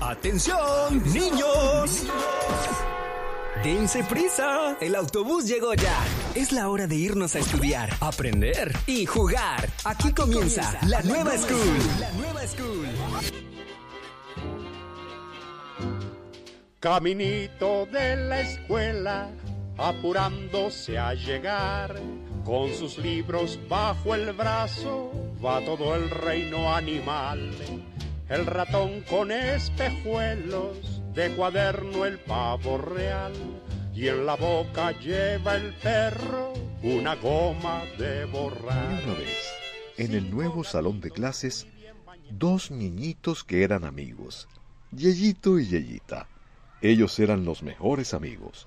[0.00, 2.04] ¡Atención, niños!
[3.64, 6.04] Dense prisa, el autobús llegó ya.
[6.34, 9.70] Es la hora de irnos a estudiar, aprender y jugar.
[9.84, 11.78] Aquí, comienza, la, nueva school.
[11.98, 12.86] La nueva school.
[16.78, 19.30] Caminito de la escuela,
[19.78, 21.96] apurándose a llegar,
[22.44, 25.10] con sus libros bajo el brazo,
[25.42, 27.50] va todo el reino animal.
[28.28, 33.32] El ratón con espejuelos, de cuaderno el pavo real,
[33.94, 39.04] y en la boca lleva el perro una goma de borrar.
[39.04, 39.46] Una vez,
[39.96, 41.68] en el nuevo salón de clases,
[42.28, 44.48] dos niñitos que eran amigos,
[44.90, 46.26] Yeyito y Yeyita.
[46.82, 48.66] Ellos eran los mejores amigos,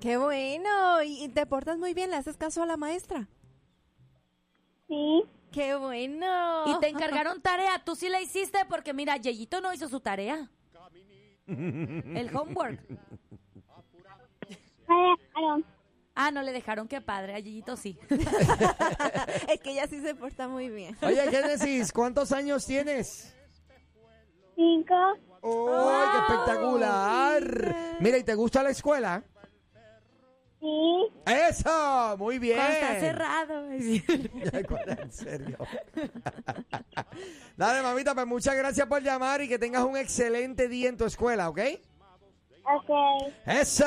[0.00, 1.02] Qué bueno.
[1.02, 3.28] Y y te portas muy bien, le haces caso a la maestra.
[4.86, 6.64] sí, Qué bueno.
[6.66, 10.50] Y te encargaron tarea, tú sí la hiciste porque mira, Yeyito no hizo su tarea.
[11.46, 12.80] El homework.
[14.88, 15.64] me dejaron.
[16.14, 17.96] Ah, no le dejaron, qué padre, a Yeyito sí.
[18.10, 20.96] es que ella sí se porta muy bien.
[21.02, 23.34] Oye, Génesis, ¿cuántos años tienes?
[24.56, 24.94] Cinco,
[25.40, 27.96] ¡Oh, qué espectacular!
[28.00, 29.22] Mira, ¿y te gusta la escuela?
[30.60, 32.16] Sí, ¡Eso!
[32.18, 32.56] Muy bien.
[32.56, 33.64] Cuando está cerrado.
[35.02, 35.58] en serio.
[37.56, 41.04] Dale, mamita, pues muchas gracias por llamar y que tengas un excelente día en tu
[41.04, 41.60] escuela, ¿ok?
[42.64, 42.90] ok,
[43.46, 43.84] ¡Eso!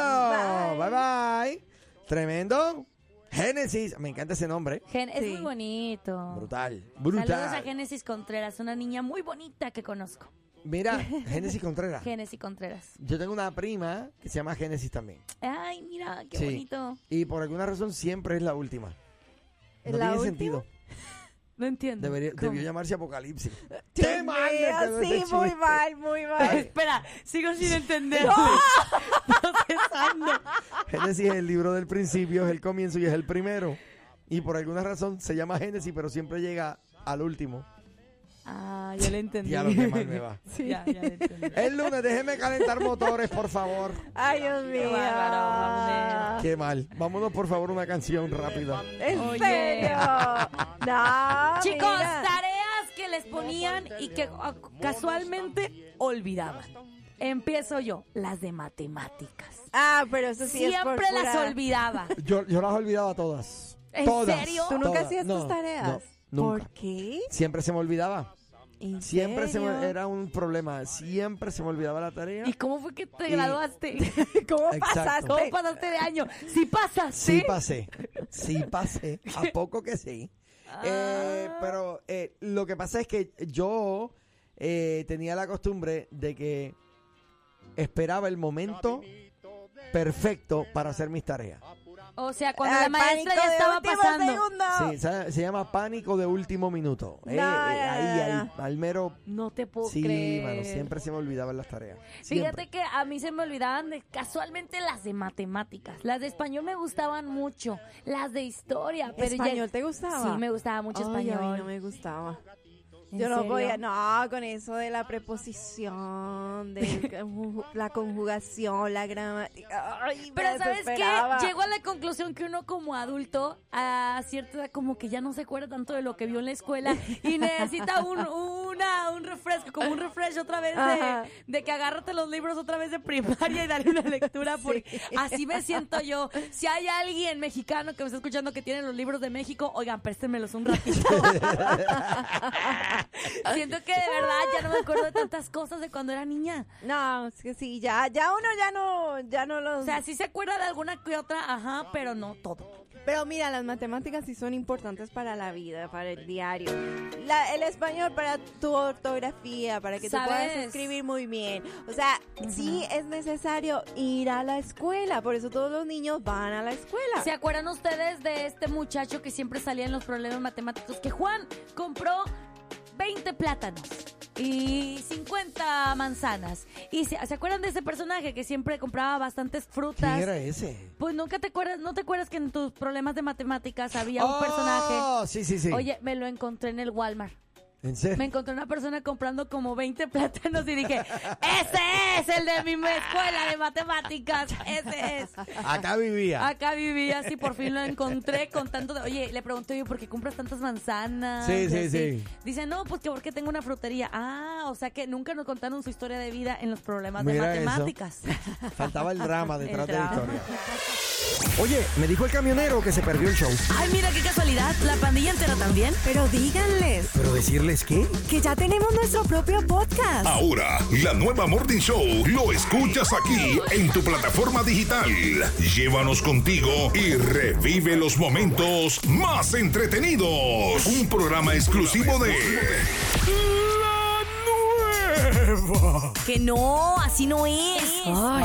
[0.77, 1.63] Bye bye.
[2.07, 2.85] Tremendo.
[3.31, 4.81] Génesis, me encanta ese nombre.
[4.87, 5.31] Gen- es Sí.
[5.33, 6.33] muy bonito.
[6.35, 7.63] Brutal, Saludos a brutal.
[7.63, 10.27] Génesis Contreras, una niña muy bonita que conozco.
[10.63, 12.03] Mira, Génesis Contreras.
[12.03, 12.93] Génesis Contreras.
[12.99, 15.19] Yo tengo una prima que se llama Génesis también.
[15.41, 16.45] Ay, mira, qué Sí.
[16.45, 16.97] bonito.
[17.09, 18.89] Y por alguna razón siempre es la última.
[19.85, 20.25] No ¿La tiene última?
[20.25, 20.65] sentido.
[21.57, 22.07] No entiendo.
[22.07, 23.51] Debería- debió llamarse Apocalipsis.
[23.69, 26.57] Dios ¡Qué mal quedó sí, muy mal, muy mal.
[26.57, 28.25] Espera, sigo sin entender.
[29.27, 30.25] Procesando.
[30.87, 33.77] Génesis es el libro del principio, es el comienzo y es el primero.
[34.27, 37.63] Y por alguna razón se llama Génesis, pero siempre llega al último.
[38.45, 39.51] Ah, ya le entendí.
[39.51, 40.37] Ya lo que mal me va.
[40.57, 41.47] Ya, ya le entendí.
[41.55, 43.91] El lunes, déjeme calentar motores, por favor.
[44.15, 44.91] Ay, Dios mío.
[44.91, 46.87] bárbaro, Qué mal.
[46.97, 48.81] Vámonos, por favor, una canción rápida.
[48.99, 49.39] ¿En Oye.
[49.39, 49.97] serio?
[50.85, 52.23] No, Chicos, mira.
[52.23, 56.65] tareas que les ponían y que ah, casualmente olvidaban.
[57.19, 59.55] Empiezo yo, las de matemáticas.
[59.73, 62.07] Ah, pero eso sí es por Siempre las pura- olvidaba.
[62.23, 63.77] Yo, yo las olvidaba todas.
[63.93, 64.39] ¿En Todas.
[64.39, 64.63] serio?
[64.69, 65.05] ¿Tú nunca Todas.
[65.05, 65.87] hacías No, tus tareas?
[65.87, 66.63] no, nunca.
[66.65, 67.19] ¿Por qué?
[67.29, 68.33] Siempre se me olvidaba.
[68.79, 70.83] ¿En Siempre se me, era un problema.
[70.87, 72.47] Siempre se me olvidaba la tarea.
[72.47, 73.97] ¿Y cómo fue que te Y- graduaste?
[74.49, 74.79] ¿Cómo Exacto.
[74.95, 75.27] pasaste?
[75.27, 76.25] ¿Cómo pasaste de año?
[76.47, 77.11] ¿Sí pasaste?
[77.13, 77.89] Sí pasé.
[78.31, 79.19] Sí pasé.
[79.35, 80.31] A poco que sí.
[80.83, 81.57] Eh, Ah.
[81.61, 84.15] pero eh, lo que pasa es que yo
[84.57, 86.73] eh, tenía la costumbre de que
[87.75, 89.01] esperaba el momento
[89.91, 91.61] perfecto para hacer mis tareas.
[92.15, 94.25] O sea, cuando Ay, la maestra pánico ya de estaba pasando.
[94.33, 94.65] segundo.
[94.91, 97.19] Sí, se, se llama pánico de último minuto.
[97.25, 99.13] Eh, No, eh, no, ahí, al mero.
[99.25, 100.43] No te puedo Sí, creer.
[100.45, 101.97] mano, siempre se me olvidaban las tareas.
[102.23, 106.03] Fíjate que a mí se me olvidaban de, casualmente las de matemáticas.
[106.03, 107.79] Las de español me gustaban mucho.
[108.05, 109.13] Las de historia.
[109.15, 110.21] Pero ya- ¿Español te gustaba?
[110.33, 111.43] Sí, me gustaba mucho Ay, español.
[111.43, 112.39] a mí no me gustaba.
[113.11, 113.51] ¿En Yo no serio?
[113.51, 116.81] podía, no, con eso de la preposición, de
[117.73, 119.99] la conjugación, la gramática.
[120.01, 121.03] Ay, Pero ¿sabes qué?
[121.45, 125.33] Llego a la conclusión que uno como adulto a cierta edad como que ya no
[125.33, 128.19] se acuerda tanto de lo que vio en la escuela y necesita un,
[128.81, 132.77] una, un refresco, como un refresh otra vez de, de que agárrate los libros otra
[132.77, 136.29] vez de primaria y dale una lectura porque así me siento yo.
[136.51, 140.01] Si hay alguien mexicano que me está escuchando que tiene los libros de México, oigan,
[140.01, 141.07] préstenmelos un ratito.
[143.53, 146.65] Siento que de verdad ya no me acuerdo de tantas cosas de cuando era niña.
[146.83, 149.81] No, es que sí, ya, ya uno ya no, ya no los...
[149.81, 152.81] O sea, sí se acuerda de alguna que otra, ajá, pero no todo.
[153.05, 156.71] Pero mira, las matemáticas sí son importantes para la vida, para el diario.
[157.25, 160.67] La- el español para tu ortografía, para que tú puedas ¿Sabes?
[160.67, 161.63] escribir muy bien.
[161.87, 166.53] O sea, sí es necesario ir a la escuela, por eso todos los niños van
[166.53, 167.23] a la escuela.
[167.23, 170.97] ¿Se acuerdan ustedes de este muchacho que siempre salía en los problemas matemáticos?
[170.97, 172.23] Que Juan compró
[172.97, 173.81] 20 plátanos
[174.37, 176.65] y 50 manzanas.
[176.91, 180.11] ¿Y se, ¿se acuerdan de ese personaje que siempre compraba bastantes frutas?
[180.17, 180.91] ¿Quién era ese?
[180.97, 184.31] Pues nunca te acuerdas, ¿no te acuerdas que en tus problemas de matemáticas había un
[184.31, 185.27] Oh, personaje?
[185.27, 185.71] Sí, sí, sí.
[185.71, 187.33] Oye, me lo encontré en el Walmart.
[187.83, 188.17] ¿En serio?
[188.17, 192.87] Me encontré una persona comprando como 20 plátanos y dije, ese es el de mi
[192.87, 195.29] escuela de matemáticas, ese es.
[195.65, 196.47] Acá vivía.
[196.47, 199.01] Acá vivía, así por fin lo encontré con tanto de...
[199.01, 201.47] Oye, le pregunté yo, ¿por qué compras tantas manzanas?
[201.47, 202.23] Sí, sí, sí.
[202.45, 204.11] Dice, no, pues que porque tengo una frutería.
[204.13, 207.47] Ah, o sea que nunca nos contaron su historia de vida en los problemas Mira
[207.49, 207.65] de eso.
[207.65, 208.21] matemáticas.
[208.75, 210.41] Faltaba el drama detrás El de la historia.
[211.59, 213.49] Oye, me dijo el camionero que se perdió el show.
[213.77, 214.73] Ay, mira qué casualidad.
[214.85, 215.93] La pandilla entera también.
[216.03, 218.07] Pero díganles ¿Pero decirles qué?
[218.29, 220.25] que ya tenemos nuestro propio podcast.
[220.25, 225.09] Ahora, la nueva Morning Show lo escuchas aquí en tu plataforma digital.
[225.75, 230.85] Llévanos contigo y revive los momentos más entretenidos.
[230.85, 232.33] Un programa exclusivo de
[233.81, 234.23] La
[235.57, 236.13] Nueva.
[236.25, 237.83] Que no, así no es.
[238.05, 238.43] Ay.